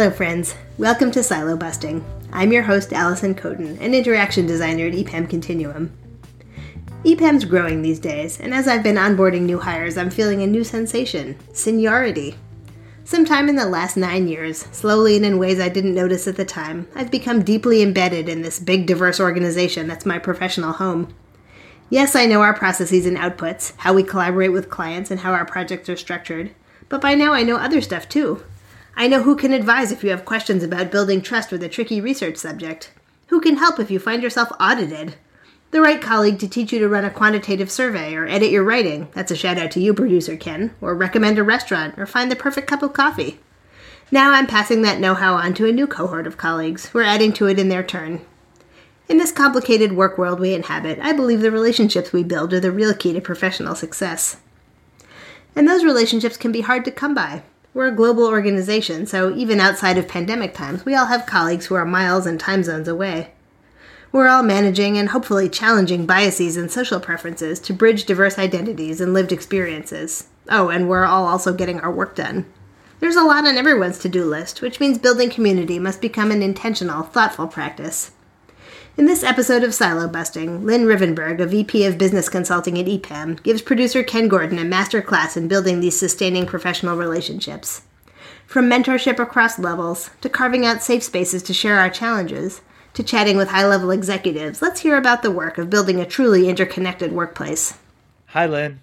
[0.00, 0.54] Hello, friends.
[0.78, 2.02] Welcome to Silo Busting.
[2.32, 5.92] I'm your host, Allison Coden, an interaction designer at EPAM Continuum.
[7.04, 10.64] EPAM's growing these days, and as I've been onboarding new hires, I'm feeling a new
[10.64, 12.36] sensation seniority.
[13.04, 16.46] Sometime in the last nine years, slowly and in ways I didn't notice at the
[16.46, 21.14] time, I've become deeply embedded in this big, diverse organization that's my professional home.
[21.90, 25.44] Yes, I know our processes and outputs, how we collaborate with clients, and how our
[25.44, 26.52] projects are structured,
[26.88, 28.42] but by now I know other stuff too
[29.00, 32.02] I know who can advise if you have questions about building trust with a tricky
[32.02, 32.92] research subject.
[33.28, 35.14] Who can help if you find yourself audited?
[35.70, 39.08] The right colleague to teach you to run a quantitative survey or edit your writing.
[39.14, 40.74] That's a shout out to you, producer Ken.
[40.82, 43.40] Or recommend a restaurant or find the perfect cup of coffee.
[44.10, 47.02] Now I'm passing that know how on to a new cohort of colleagues who are
[47.02, 48.20] adding to it in their turn.
[49.08, 52.70] In this complicated work world we inhabit, I believe the relationships we build are the
[52.70, 54.36] real key to professional success.
[55.56, 57.44] And those relationships can be hard to come by.
[57.72, 61.76] We're a global organization, so even outside of pandemic times, we all have colleagues who
[61.76, 63.30] are miles and time zones away.
[64.10, 69.14] We're all managing and hopefully challenging biases and social preferences to bridge diverse identities and
[69.14, 70.26] lived experiences.
[70.48, 72.44] Oh, and we're all also getting our work done.
[72.98, 76.42] There's a lot on everyone's to do list, which means building community must become an
[76.42, 78.10] intentional, thoughtful practice.
[78.96, 83.40] In this episode of Silo Busting, Lynn Rivenburgh, a VP of Business Consulting at EPAM,
[83.44, 87.82] gives producer Ken Gordon a master class in building these sustaining professional relationships.
[88.46, 92.62] From mentorship across levels, to carving out safe spaces to share our challenges,
[92.94, 96.48] to chatting with high level executives, let's hear about the work of building a truly
[96.48, 97.78] interconnected workplace.
[98.26, 98.80] Hi, Lynn.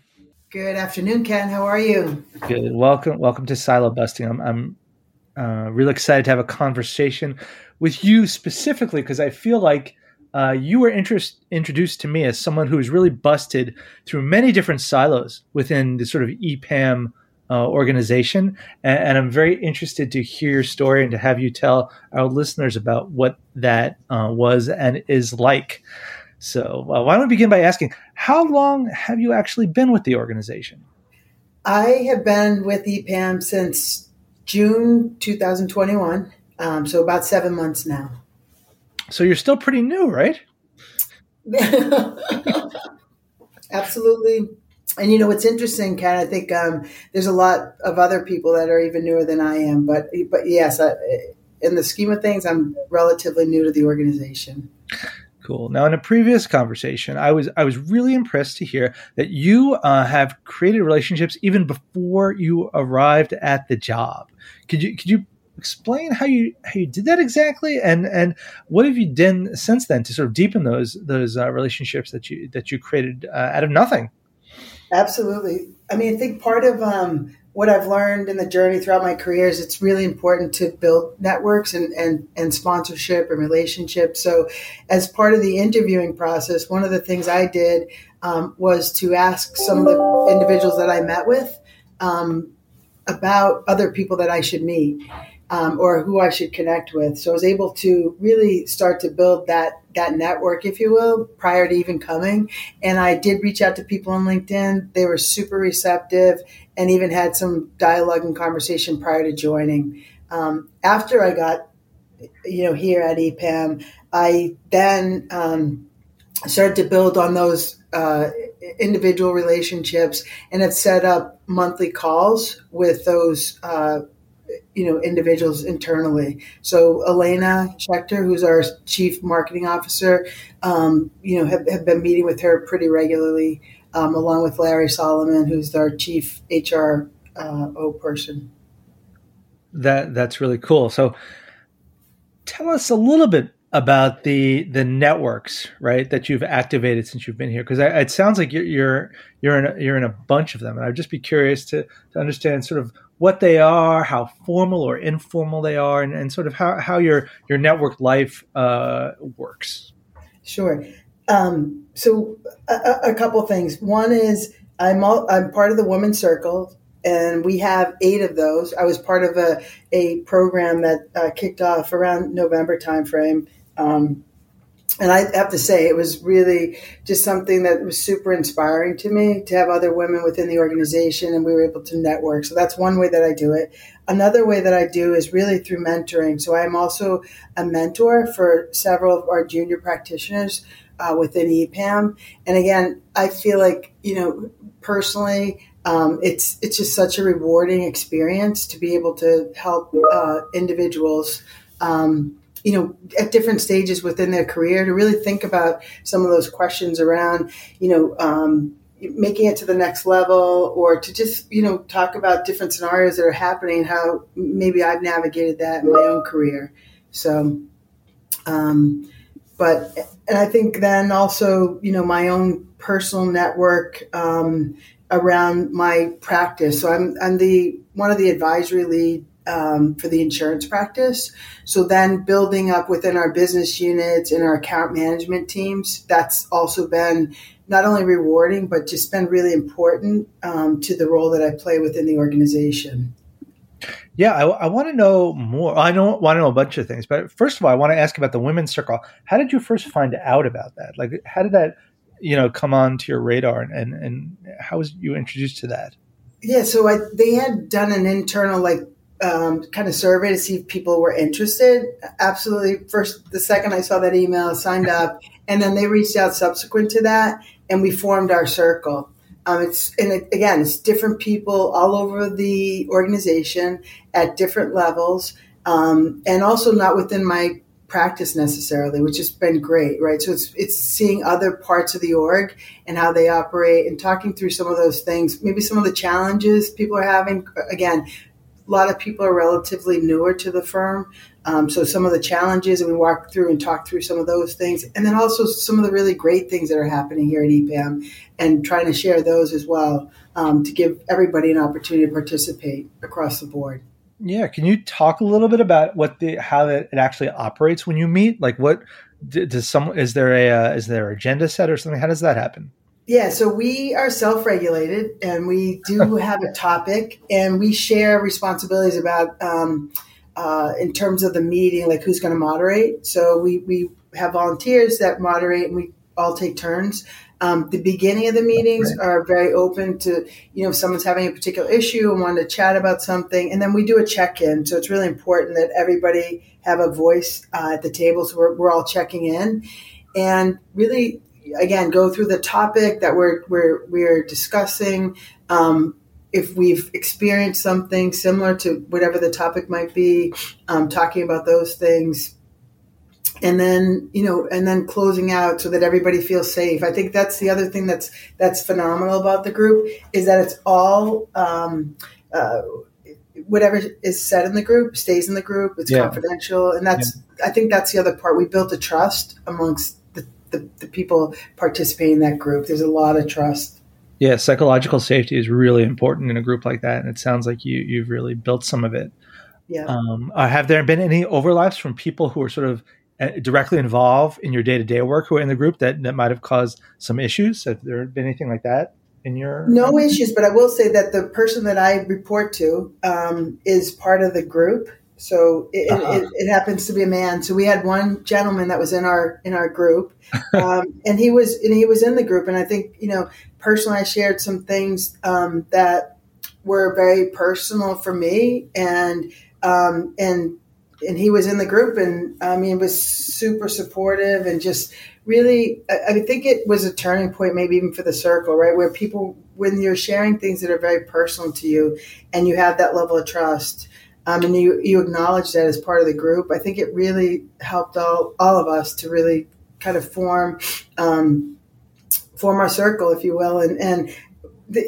[0.51, 1.49] Good afternoon, Ken.
[1.49, 2.23] How are you?
[2.47, 2.73] Good.
[2.73, 4.25] Welcome, welcome to Silo Busting.
[4.25, 4.77] I'm, I'm
[5.37, 7.37] uh, really excited to have a conversation
[7.79, 9.95] with you specifically because I feel like
[10.33, 14.81] uh, you were interest, introduced to me as someone who's really busted through many different
[14.81, 17.11] silos within the sort of EPAM
[17.49, 18.57] uh, organization.
[18.83, 22.25] And, and, I'm very interested to hear your story and to have you tell our
[22.25, 25.81] listeners about what that uh, was and is like.
[26.39, 30.15] So, why don't we begin by asking, how long have you actually been with the
[30.15, 30.83] organization?
[31.65, 34.06] I have been with EPAM since
[34.47, 38.09] June 2021, um, so about seven months now.
[39.09, 40.41] So you're still pretty new, right?
[43.71, 44.49] Absolutely.
[44.97, 46.17] And you know what's interesting, Ken?
[46.17, 49.57] I think um, there's a lot of other people that are even newer than I
[49.57, 49.85] am.
[49.85, 50.93] But but yes, I,
[51.61, 54.69] in the scheme of things, I'm relatively new to the organization.
[55.47, 55.69] Cool.
[55.69, 59.75] Now, in a previous conversation, I was I was really impressed to hear that you
[59.75, 64.29] uh, have created relationships even before you arrived at the job.
[64.67, 65.25] Could you could you
[65.57, 68.35] explain how you how you did that exactly, and and
[68.67, 72.29] what have you done since then to sort of deepen those those uh, relationships that
[72.29, 74.09] you that you created uh, out of nothing?
[74.91, 75.69] Absolutely.
[75.89, 79.15] I mean, I think part of um, what I've learned in the journey throughout my
[79.15, 84.21] career is it's really important to build networks and, and, and sponsorship and relationships.
[84.21, 84.47] So,
[84.91, 87.87] as part of the interviewing process, one of the things I did
[88.21, 91.59] um, was to ask some of the individuals that I met with
[91.99, 92.51] um,
[93.07, 95.09] about other people that I should meet
[95.49, 97.17] um, or who I should connect with.
[97.17, 101.25] So I was able to really start to build that that network, if you will,
[101.25, 102.49] prior to even coming.
[102.83, 104.93] And I did reach out to people on LinkedIn.
[104.93, 106.39] They were super receptive
[106.75, 110.05] and even had some dialogue and conversation prior to joining.
[110.29, 111.69] Um, after I got,
[112.45, 113.83] you know, here at EPAM,
[114.13, 115.87] I then um,
[116.45, 118.29] started to build on those uh,
[118.79, 124.01] individual relationships and have set up monthly calls with those uh,
[124.77, 126.45] you know individuals internally.
[126.61, 130.27] So Elaina Shekhter, who's our chief marketing officer,
[130.61, 133.59] um, you know, have, have, been meeting with her pretty regularly,
[133.95, 138.51] um, along with Larry Solomon, who's our chief HR uh, O person.
[139.73, 140.91] That that's really cool.
[140.91, 141.15] So,
[142.45, 147.37] tell us a little bit about the the networks right that you've activated since you've
[147.37, 150.55] been here because it sounds like you're you're you're in a, you're in a bunch
[150.55, 154.03] of them and I'd just be curious to to understand sort of what they are,
[154.03, 157.99] how formal or informal they are, and, and sort of how, how your your network
[157.99, 159.93] life uh, works.
[160.43, 160.83] Sure.
[161.27, 162.37] Um, so
[162.69, 163.81] a, a, couple things.
[163.81, 166.73] One is I'm all, I'm part of the Women's Circle,
[167.03, 168.73] and we have eight of those.
[168.73, 173.47] I was part of a a program that uh, kicked off around November timeframe.
[173.77, 174.23] Um,
[174.99, 179.11] and I have to say, it was really just something that was super inspiring to
[179.11, 182.45] me to have other women within the organization, and we were able to network.
[182.45, 183.75] So that's one way that I do it.
[184.07, 186.41] Another way that I do is really through mentoring.
[186.41, 187.21] So I'm also
[187.55, 190.65] a mentor for several of our junior practitioners
[190.99, 192.17] uh, within EPAM.
[192.47, 194.49] And again, I feel like, you know,
[194.81, 200.41] personally, um, it's it's just such a rewarding experience to be able to help uh,
[200.53, 201.43] individuals.
[201.79, 206.29] Um, you know, at different stages within their career, to really think about some of
[206.29, 211.51] those questions around, you know, um, making it to the next level or to just
[211.51, 215.91] you know talk about different scenarios that are happening how maybe i've navigated that in
[215.91, 216.73] my own career.
[217.11, 217.61] So
[218.45, 219.11] um,
[219.57, 224.75] but and i think then also you know my own personal network um,
[225.11, 226.81] around my practice.
[226.81, 231.31] So i'm i'm the one of the advisory lead um, for the insurance practice.
[231.63, 236.87] So then building up within our business units and our account management teams, that's also
[236.87, 237.35] been
[237.67, 241.79] not only rewarding, but just been really important um, to the role that I play
[241.79, 243.13] within the organization.
[244.15, 245.77] Yeah, I, I want to know more.
[245.77, 247.91] I don't want to know a bunch of things, but first of all, I want
[247.91, 248.99] to ask about the women's circle.
[249.25, 250.97] How did you first find out about that?
[250.97, 251.75] Like, how did that,
[252.19, 255.67] you know, come on to your radar, and and, and how was you introduced to
[255.67, 255.95] that?
[256.41, 258.79] Yeah, so I, they had done an internal like
[259.21, 261.85] um, kind of survey to see if people were interested.
[262.19, 262.87] Absolutely.
[262.87, 266.91] First, the second I saw that email, signed up, and then they reached out subsequent
[266.91, 269.09] to that, and we formed our circle.
[269.45, 273.81] Um, it's and it, again, it's different people all over the organization
[274.13, 275.33] at different levels,
[275.65, 280.21] um, and also not within my practice necessarily, which has been great, right?
[280.21, 284.33] So it's it's seeing other parts of the org and how they operate, and talking
[284.33, 287.47] through some of those things, maybe some of the challenges people are having.
[287.71, 288.05] Again,
[288.67, 291.11] a lot of people are relatively newer to the firm.
[291.45, 294.27] Um, so some of the challenges, and we walk through and talk through some of
[294.27, 297.43] those things, and then also some of the really great things that are happening here
[297.43, 298.05] at EPAM,
[298.37, 302.89] and trying to share those as well um, to give everybody an opportunity to participate
[303.01, 303.81] across the board.
[304.19, 307.97] Yeah, can you talk a little bit about what the how it actually operates when
[307.97, 308.41] you meet?
[308.41, 308.81] Like, what
[309.27, 312.01] does some is there a uh, is there agenda set or something?
[312.01, 312.71] How does that happen?
[313.07, 318.19] Yeah, so we are self regulated and we do have a topic and we share
[318.21, 319.93] responsibilities about, um,
[320.35, 323.07] uh, in terms of the meeting, like who's going to moderate.
[323.07, 327.05] So we, we have volunteers that moderate and we all take turns.
[327.39, 329.07] Um, the beginning of the meetings right.
[329.07, 332.45] are very open to, you know, if someone's having a particular issue and want to
[332.45, 333.53] chat about something.
[333.53, 334.65] And then we do a check in.
[334.65, 338.25] So it's really important that everybody have a voice uh, at the table.
[338.25, 339.63] So we're, we're all checking in
[340.15, 341.21] and really
[341.59, 345.17] again go through the topic that we're we're we're discussing.
[345.49, 345.95] Um,
[346.33, 350.33] if we've experienced something similar to whatever the topic might be,
[350.67, 352.35] um, talking about those things,
[353.41, 356.83] and then you know, and then closing out so that everybody feels safe.
[356.83, 360.59] I think that's the other thing that's that's phenomenal about the group is that it's
[360.65, 361.29] all.
[361.35, 361.95] Um,
[362.33, 362.61] uh,
[363.45, 365.75] whatever is said in the group stays in the group.
[365.77, 366.01] It's yeah.
[366.01, 367.47] confidential, and that's yeah.
[367.47, 368.37] I think that's the other part.
[368.37, 369.96] We built a trust amongst
[370.51, 372.67] the, the people participating in that group.
[372.67, 373.81] There's a lot of trust.
[374.19, 377.63] Yeah, psychological safety is really important in a group like that, and it sounds like
[377.63, 379.11] you you've really built some of it.
[379.67, 379.85] Yeah.
[379.85, 382.83] Um, uh, have there been any overlaps from people who are sort of
[383.19, 386.01] uh, directly involved in your day to day work who are in the group that
[386.03, 387.63] that might have caused some issues?
[387.65, 389.67] Have there been anything like that in your?
[389.67, 393.91] No issues, but I will say that the person that I report to um, is
[393.91, 396.11] part of the group, so it, uh-huh.
[396.11, 397.41] it, it, happens to be a man.
[397.41, 400.13] So we had one gentleman that was in our in our group,
[400.53, 402.47] um, and he was and he was in the group.
[402.47, 406.17] And I think you know personally, I shared some things um, that
[406.63, 409.31] were very personal for me, and
[409.63, 410.57] um, and
[411.07, 414.93] and he was in the group, and I mean, it was super supportive and just
[415.25, 415.81] really.
[415.89, 418.91] I, I think it was a turning point, maybe even for the circle, right, where
[418.91, 421.97] people when you're sharing things that are very personal to you,
[422.33, 423.87] and you have that level of trust
[424.27, 426.51] um, and you, you acknowledge that as part of the group.
[426.53, 429.47] I think it really helped all, all of us to really
[429.79, 430.59] kind of form
[430.97, 431.57] um,
[432.35, 433.59] form our circle, if you will.
[433.59, 434.15] And, and
[434.69, 434.83] the,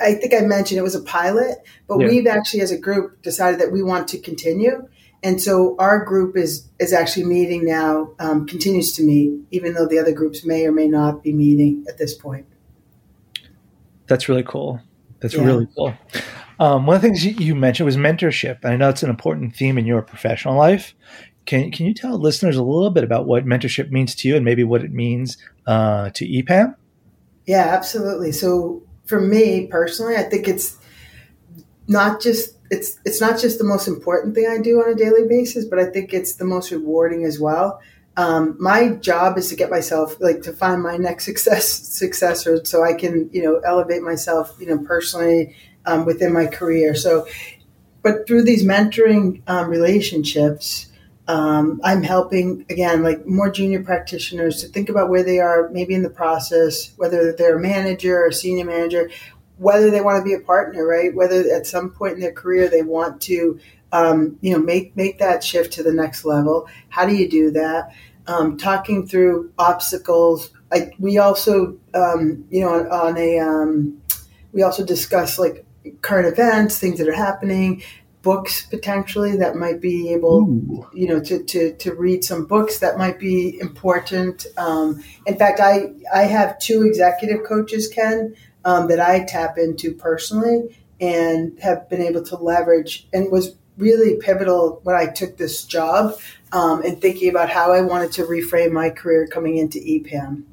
[0.00, 1.58] I think I mentioned it was a pilot,
[1.88, 2.06] but yeah.
[2.06, 4.88] we've actually, as a group, decided that we want to continue.
[5.24, 9.88] And so our group is is actually meeting now, um, continues to meet, even though
[9.88, 12.46] the other groups may or may not be meeting at this point.
[14.06, 14.80] That's really cool.
[15.20, 15.44] That's yeah.
[15.44, 15.94] really cool.
[16.60, 18.64] Um, one of the things you mentioned was mentorship.
[18.64, 20.94] I know it's an important theme in your professional life.
[21.46, 24.44] Can can you tell listeners a little bit about what mentorship means to you and
[24.44, 26.74] maybe what it means uh, to EPAM?
[27.46, 28.32] Yeah, absolutely.
[28.32, 30.78] So for me personally, I think it's
[31.86, 35.26] not just it's it's not just the most important thing I do on a daily
[35.28, 37.80] basis, but I think it's the most rewarding as well.
[38.16, 42.82] Um, my job is to get myself like to find my next success successor so
[42.82, 45.54] I can you know elevate myself you know personally
[45.86, 46.94] um, within my career.
[46.94, 47.26] So,
[48.02, 50.86] but through these mentoring um, relationships,
[51.26, 55.94] um, I'm helping again, like more junior practitioners to think about where they are, maybe
[55.94, 59.10] in the process, whether they're a manager or senior manager.
[59.56, 61.14] whether they want to be a partner, right?
[61.14, 63.58] Whether at some point in their career they want to,
[63.92, 66.68] um, you know, make make that shift to the next level.
[66.88, 67.92] How do you do that?
[68.26, 70.50] Um, talking through obstacles.
[70.72, 74.00] I, we also, um, you know, on, on a, um,
[74.52, 75.64] we also discuss like
[76.00, 77.82] current events, things that are happening,
[78.22, 80.88] books potentially that might be able, Ooh.
[80.94, 84.46] you know, to, to, to read some books that might be important.
[84.56, 89.94] Um, in fact, I, I have two executive coaches, Ken, um, that I tap into
[89.94, 95.64] personally and have been able to leverage and was really pivotal when I took this
[95.64, 96.14] job
[96.52, 100.44] um, and thinking about how I wanted to reframe my career coming into EPAM.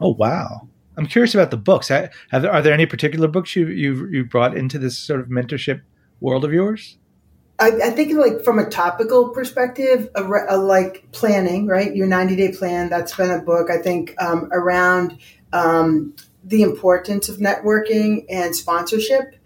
[0.00, 0.66] Oh, wow.
[0.96, 1.88] I'm curious about the books.
[1.88, 5.82] Have, are there any particular books you, you you brought into this sort of mentorship
[6.20, 6.98] world of yours?
[7.58, 11.94] I, I think like from a topical perspective, a, a, like planning, right?
[11.94, 12.90] Your 90 day plan.
[12.90, 15.18] That's been a book I think um, around
[15.52, 19.36] um, the importance of networking and sponsorship.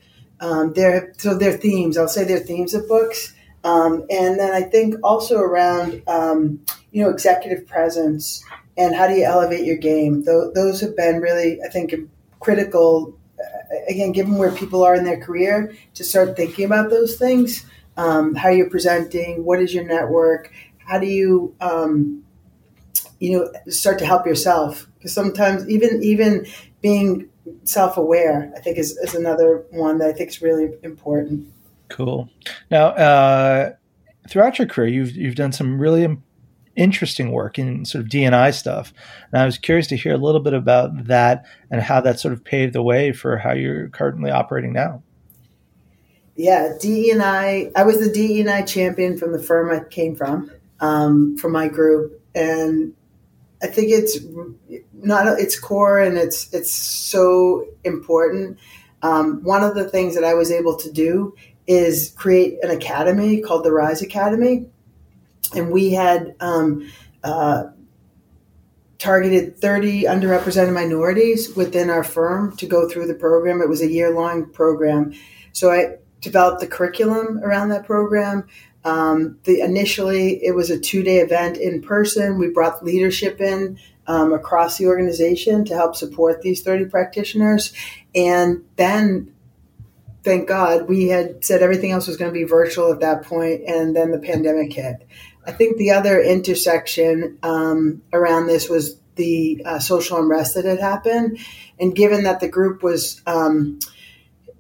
[0.41, 3.35] Um, they're, so their themes, I'll say their themes of books.
[3.65, 6.61] Um, and then I think also around, um,
[6.93, 8.43] you know, executive presence
[8.79, 10.25] and how do you elevate your game.
[10.25, 11.95] Those have been really, I think,
[12.41, 17.17] critical, uh, again, given where people are in their career, to start thinking about those
[17.17, 17.67] things.
[17.97, 22.25] Um, how you're presenting, what is your network, how do you, um,
[23.19, 26.47] you know, start to help yourself because sometimes even even
[26.83, 27.29] being
[27.65, 31.47] self-aware i think is, is another one that i think is really important
[31.89, 32.29] cool
[32.71, 33.73] now uh,
[34.29, 36.17] throughout your career you've you've done some really
[36.79, 38.93] interesting work in sort of dni stuff.
[39.33, 42.33] And i was curious to hear a little bit about that and how that sort
[42.33, 45.03] of paved the way for how you're currently operating now.
[46.37, 47.13] Yeah dei
[47.75, 52.21] i was the dei champion from the firm i came from um, from my group.
[52.35, 52.95] And
[53.63, 54.19] I think it's
[54.93, 58.59] not its core and it's it's so important.
[59.03, 61.35] Um, one of the things that I was able to do
[61.67, 64.67] is create an academy called the Rise Academy,
[65.55, 66.91] and we had um,
[67.25, 67.65] uh,
[68.99, 73.61] targeted 30 underrepresented minorities within our firm to go through the program.
[73.61, 75.15] It was a year long program,
[75.53, 78.49] so I developed the curriculum around that program.
[78.85, 82.39] Um, the initially it was a two day event in person.
[82.39, 87.73] We brought leadership in um, across the organization to help support these 30 practitioners,
[88.15, 89.33] and then
[90.23, 93.63] thank God we had said everything else was going to be virtual at that point,
[93.67, 95.07] and then the pandemic hit.
[95.49, 100.79] I think the other intersection um, around this was the uh, social unrest that had
[100.79, 101.39] happened,
[101.81, 103.79] and given that the group was um,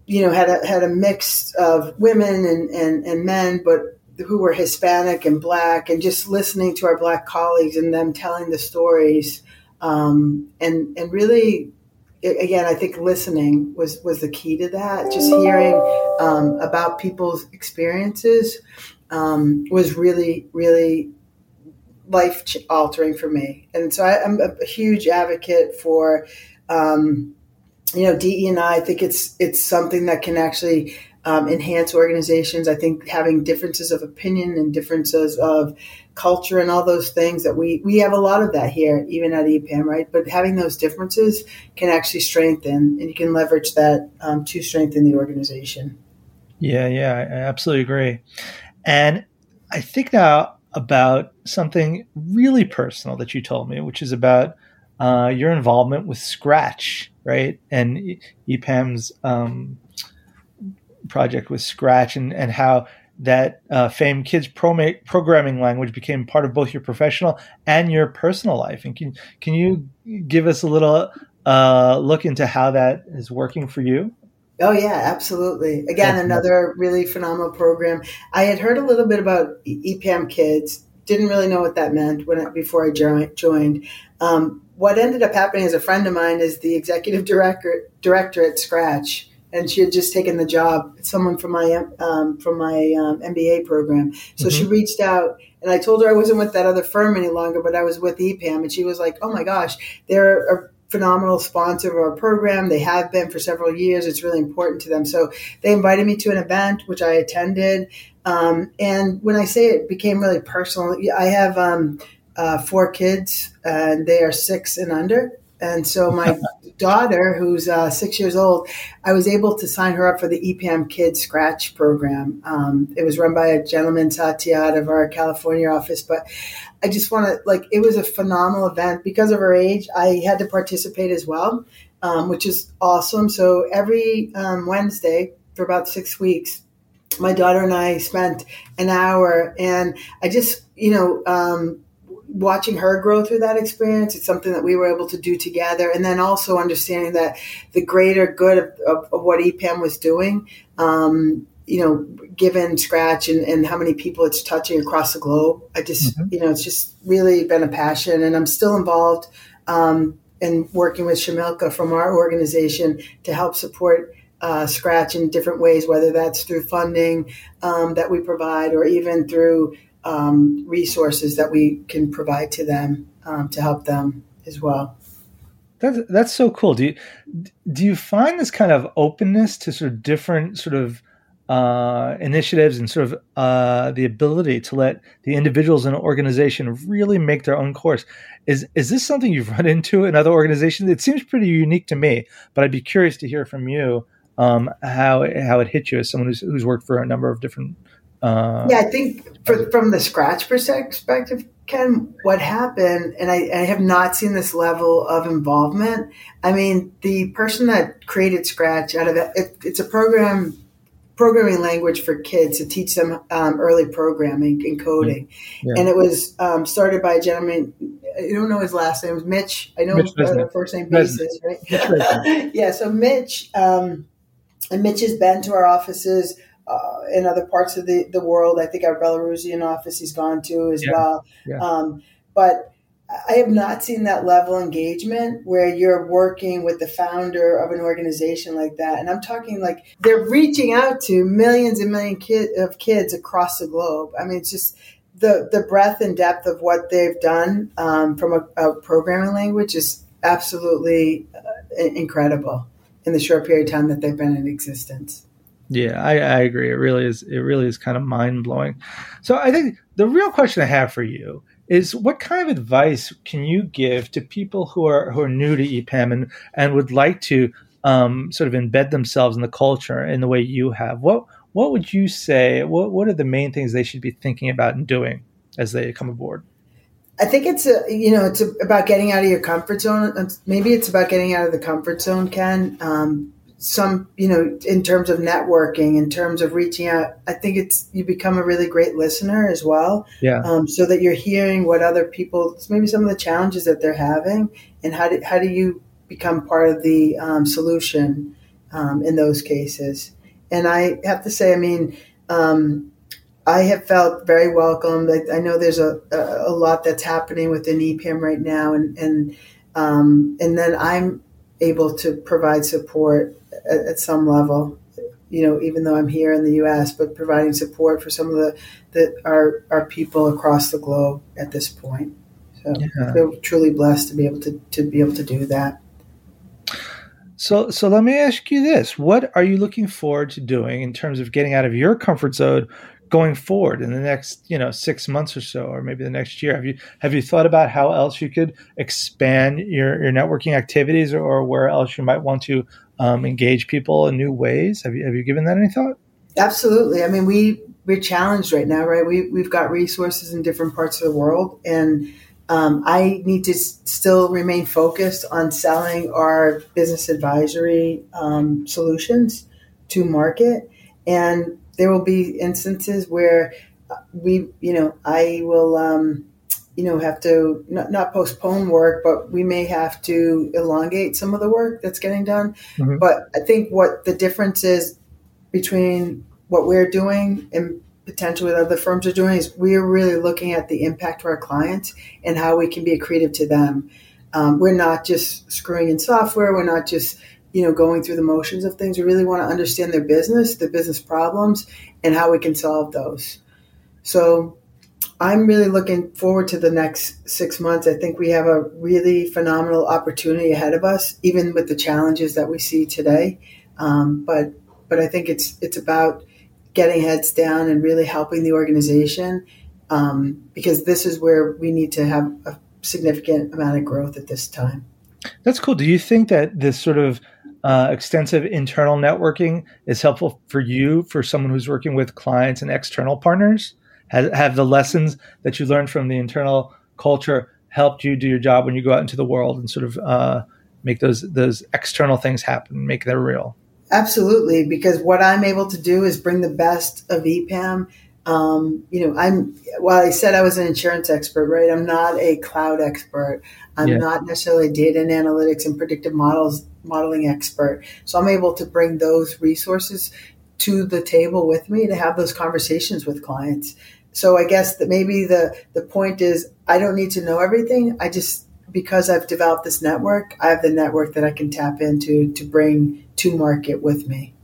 [0.06, 4.38] you know had a had a mix of women and, and, and men, but who
[4.38, 8.58] were Hispanic and Black, and just listening to our Black colleagues and them telling the
[8.58, 9.42] stories,
[9.82, 11.70] um, and and really,
[12.24, 15.12] again, I think listening was was the key to that.
[15.12, 15.74] Just hearing
[16.18, 18.56] um, about people's experiences
[19.10, 21.10] um, was really really
[22.08, 26.26] life altering for me, and so I, am a huge advocate for.
[26.68, 27.34] Um,
[27.94, 31.94] you know, DE and I, I think it's it's something that can actually um, enhance
[31.94, 32.68] organizations.
[32.68, 35.76] I think having differences of opinion and differences of
[36.14, 39.32] culture and all those things that we we have a lot of that here, even
[39.32, 40.10] at EPAM, right?
[40.10, 41.44] But having those differences
[41.76, 45.98] can actually strengthen, and you can leverage that um, to strengthen the organization.
[46.60, 48.20] Yeah, yeah, I absolutely agree.
[48.88, 49.26] And
[49.70, 54.54] I think now about something really personal that you told me, which is about
[54.98, 57.60] uh, your involvement with Scratch, right?
[57.70, 58.18] And
[58.48, 59.76] EPAM's um,
[61.08, 62.86] project with Scratch and, and how
[63.18, 68.06] that uh, famed kids pro- programming language became part of both your professional and your
[68.06, 68.86] personal life.
[68.86, 69.86] And can can you
[70.28, 71.10] give us a little
[71.44, 74.14] uh, look into how that is working for you?
[74.60, 75.84] Oh yeah, absolutely.
[75.88, 78.02] Again, another really phenomenal program.
[78.32, 80.84] I had heard a little bit about EPAM Kids.
[81.06, 83.88] Didn't really know what that meant when I, before I joined.
[84.20, 88.44] Um, what ended up happening as a friend of mine is the executive director director
[88.44, 90.98] at Scratch and she had just taken the job.
[91.02, 94.48] Someone from my um, from my um, MBA program, so mm-hmm.
[94.48, 97.62] she reached out, and I told her I wasn't with that other firm any longer,
[97.62, 99.76] but I was with EPAM, and she was like, "Oh my gosh,
[100.08, 102.68] they're a phenomenal sponsor of our program.
[102.68, 104.06] They have been for several years.
[104.06, 105.30] It's really important to them." So
[105.62, 107.88] they invited me to an event, which I attended,
[108.28, 111.98] um, and when I say it became really personal, I have um,
[112.36, 115.32] uh, four kids, and they are six and under.
[115.60, 116.38] And so my
[116.78, 118.68] daughter, who's uh, six years old,
[119.04, 122.40] I was able to sign her up for the EPAM Kids Scratch program.
[122.44, 126.02] Um, it was run by a gentleman, Satya, out of our California office.
[126.02, 126.26] But
[126.82, 129.04] I just want to, like, it was a phenomenal event.
[129.04, 131.66] Because of her age, I had to participate as well.
[132.02, 133.28] um, which is awesome.
[133.28, 136.62] So every um, Wednesday for about six weeks,
[137.18, 138.44] my daughter and I spent
[138.78, 141.84] an hour, and I just, you know, um,
[142.28, 144.14] watching her grow through that experience.
[144.14, 147.38] It's something that we were able to do together, and then also understanding that
[147.72, 150.48] the greater good of, of, of what EPAM was doing.
[150.76, 151.96] Um, you know,
[152.34, 156.32] given Scratch and, and, how many people it's touching across the globe, I just, mm-hmm.
[156.32, 159.28] you know, it's just really been a passion, and I'm still involved
[159.66, 165.60] um, in working with Shamilka from our organization to help support uh, Scratch in different
[165.60, 167.32] ways, whether that's through funding
[167.62, 173.08] um, that we provide or even through um, resources that we can provide to them
[173.24, 174.96] um, to help them as well.
[175.80, 176.74] That's that's so cool.
[176.74, 176.96] Do you
[177.72, 181.02] do you find this kind of openness to sort of different sort of
[181.48, 186.76] uh, initiatives and sort of uh, the ability to let the individuals in an organization
[186.86, 188.04] really make their own course.
[188.46, 190.90] Is is this something you've run into in other organizations?
[190.90, 194.04] It seems pretty unique to me, but I'd be curious to hear from you
[194.36, 197.40] um, how how it hit you as someone who's, who's worked for a number of
[197.40, 197.76] different.
[198.22, 203.64] Uh, yeah, I think for, from the scratch perspective, Ken, what happened, and I, I,
[203.66, 206.12] have not seen this level of involvement.
[206.42, 210.56] I mean, the person that created Scratch out of it, it it's a program
[211.14, 215.28] programming language for kids to teach them um, early programming and coding.
[215.62, 215.74] Yeah.
[215.76, 217.74] And it was um, started by a gentleman.
[218.16, 219.12] I don't know his last name.
[219.12, 219.72] It was Mitch.
[219.78, 221.58] I know Mitch his first name basis, right?
[222.54, 222.70] yeah.
[222.70, 223.50] So Mitch.
[223.54, 224.08] Um,
[224.70, 228.58] and Mitch has been to our offices uh, in other parts of the, the world.
[228.60, 230.92] I think our Belarusian office he's gone to as yeah.
[230.92, 231.24] well.
[231.46, 231.58] Yeah.
[231.58, 232.02] Um,
[232.34, 232.72] but
[233.28, 237.72] I have not seen that level of engagement where you're working with the founder of
[237.72, 238.98] an organization like that.
[238.98, 243.58] And I'm talking like they're reaching out to millions and millions kid, of kids across
[243.58, 244.10] the globe.
[244.20, 244.76] I mean, it's just
[245.16, 249.74] the, the breadth and depth of what they've done um, from a, a, programming language
[249.74, 252.66] is absolutely uh, incredible
[253.04, 255.24] in the short period of time that they've been in existence.
[255.68, 256.70] Yeah, I, I agree.
[256.70, 257.22] It really is.
[257.22, 258.80] It really is kind of mind blowing.
[259.22, 263.12] So I think the real question I have for you is what kind of advice
[263.24, 266.90] can you give to people who are who are new to EPAM and, and would
[266.90, 267.52] like to
[267.84, 271.00] um, sort of embed themselves in the culture in the way you have?
[271.00, 272.64] What what would you say?
[272.64, 275.24] What what are the main things they should be thinking about and doing
[275.58, 276.44] as they come aboard?
[277.20, 280.14] I think it's a you know it's a, about getting out of your comfort zone.
[280.46, 282.78] Maybe it's about getting out of the comfort zone, Ken.
[282.80, 287.18] Um, some you know in terms of networking, in terms of reaching out.
[287.26, 290.06] I think it's you become a really great listener as well.
[290.22, 290.40] Yeah.
[290.42, 293.94] Um, so that you're hearing what other people, maybe some of the challenges that they're
[293.94, 294.48] having,
[294.82, 298.34] and how do how do you become part of the um, solution
[298.72, 300.12] um, in those cases.
[300.50, 301.96] And I have to say, I mean.
[302.30, 302.92] Um,
[303.46, 305.08] I have felt very welcomed.
[305.10, 308.98] I, I know there's a, a, a, lot that's happening within EPAM right now, and
[308.98, 309.34] and
[309.74, 311.22] um, and then I'm
[311.60, 313.34] able to provide support
[313.70, 314.78] at, at, some level.
[315.30, 318.34] You know, even though I'm here in the U.S., but providing support for some of
[318.34, 318.58] the
[318.92, 322.16] that our our people across the globe at this point.
[322.62, 323.10] So yeah.
[323.10, 325.80] I feel truly blessed to be able to to be able to do that.
[327.40, 330.92] So, so let me ask you this: What are you looking forward to doing in
[330.92, 332.66] terms of getting out of your comfort zone
[333.08, 336.42] going forward in the next you know six months or so or maybe the next
[336.42, 336.54] year?
[336.54, 341.12] Have you have you thought about how else you could expand your, your networking activities
[341.12, 342.66] or, or where else you might want to
[342.98, 344.82] um, engage people in new ways?
[344.82, 345.98] Have you have you given that any thought?
[346.36, 347.02] Absolutely.
[347.02, 349.06] I mean we we're challenged right now right?
[349.06, 352.12] We, we've got resources in different parts of the world and
[352.48, 359.46] um, I need to s- still remain focused on selling our business advisory um, solutions
[359.88, 360.70] to market.
[361.06, 363.54] And there will be instances where
[364.12, 366.26] we, you know, I will, um,
[366.76, 371.34] you know, have to not, not, postpone work, but we may have to elongate some
[371.34, 372.54] of the work that's getting done.
[372.76, 372.98] Mm-hmm.
[372.98, 374.98] But I think what the difference is
[375.50, 380.52] between what we're doing and potentially what other firms are doing is we're really looking
[380.52, 383.90] at the impact to our clients and how we can be accretive to them.
[384.32, 386.52] Um, we're not just screwing in software.
[386.52, 387.18] We're not just
[387.52, 388.98] you know, going through the motions of things.
[388.98, 391.66] We really want to understand their business, their business problems,
[392.04, 393.38] and how we can solve those.
[394.02, 394.58] So
[395.20, 397.86] I'm really looking forward to the next six months.
[397.86, 402.34] I think we have a really phenomenal opportunity ahead of us, even with the challenges
[402.34, 403.40] that we see today.
[403.78, 404.52] Um, but
[404.88, 406.24] but I think it's it's about
[406.74, 409.44] getting heads down and really helping the organization
[409.90, 414.28] um, because this is where we need to have a significant amount of growth at
[414.28, 414.84] this time.
[415.42, 415.74] That's cool.
[415.74, 417.20] Do you think that this sort of
[417.64, 422.70] uh, extensive internal networking is helpful for you for someone who's working with clients and
[422.70, 423.74] external partners
[424.08, 428.38] have, have the lessons that you learned from the internal culture helped you do your
[428.38, 430.42] job when you go out into the world and sort of uh,
[430.82, 433.56] make those those external things happen, make them real.
[433.90, 437.88] Absolutely, because what I'm able to do is bring the best of EPAM.
[438.26, 441.70] Um, you know, I'm while I said I was an insurance expert, right?
[441.70, 443.42] I'm not a cloud expert.
[443.76, 443.96] I'm yeah.
[443.98, 447.84] not necessarily a data and analytics and predictive models modeling expert.
[448.04, 450.10] So I'm able to bring those resources
[450.58, 453.76] to the table with me to have those conversations with clients.
[454.12, 457.96] So I guess that maybe the the point is I don't need to know everything.
[458.00, 461.80] I just because I've developed this network, I have the network that I can tap
[461.80, 464.34] into to bring to market with me.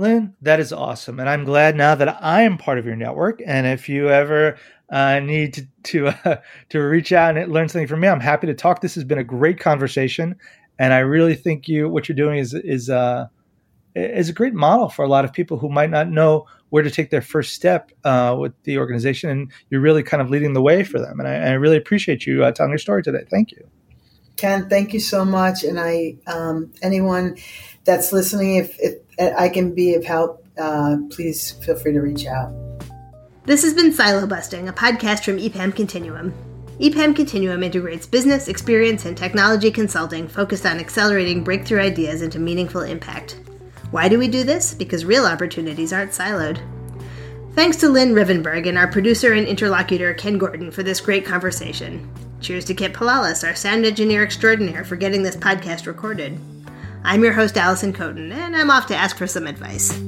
[0.00, 1.20] Lynn, that is awesome.
[1.20, 3.40] And I'm glad now that I am part of your network.
[3.44, 4.56] And if you ever
[4.90, 6.36] uh, need to to, uh,
[6.70, 8.80] to reach out and learn something from me, I'm happy to talk.
[8.80, 10.36] This has been a great conversation.
[10.78, 13.26] And I really think you what you're doing is is uh,
[13.94, 16.90] is a great model for a lot of people who might not know where to
[16.90, 20.62] take their first step uh, with the organization, and you're really kind of leading the
[20.62, 21.20] way for them.
[21.20, 23.24] And I, I really appreciate you uh, telling your story today.
[23.28, 23.68] Thank you,
[24.36, 24.70] Ken.
[24.70, 25.64] Thank you so much.
[25.64, 27.36] And I, um, anyone
[27.84, 28.98] that's listening, if, if,
[29.36, 32.52] I can be of help, uh, please feel free to reach out.
[33.44, 36.32] This has been Silo Busting, a podcast from EPAM Continuum.
[36.78, 42.82] EPAM Continuum integrates business, experience, and technology consulting focused on accelerating breakthrough ideas into meaningful
[42.82, 43.38] impact.
[43.90, 44.72] Why do we do this?
[44.72, 46.60] Because real opportunities aren't siloed.
[47.54, 52.08] Thanks to Lynn Rivenburgh and our producer and interlocutor Ken Gordon for this great conversation.
[52.40, 56.38] Cheers to Kit Palalis, our sound engineer extraordinaire, for getting this podcast recorded.
[57.04, 59.98] I'm your host, Allison Coden, and I'm off to ask for some advice.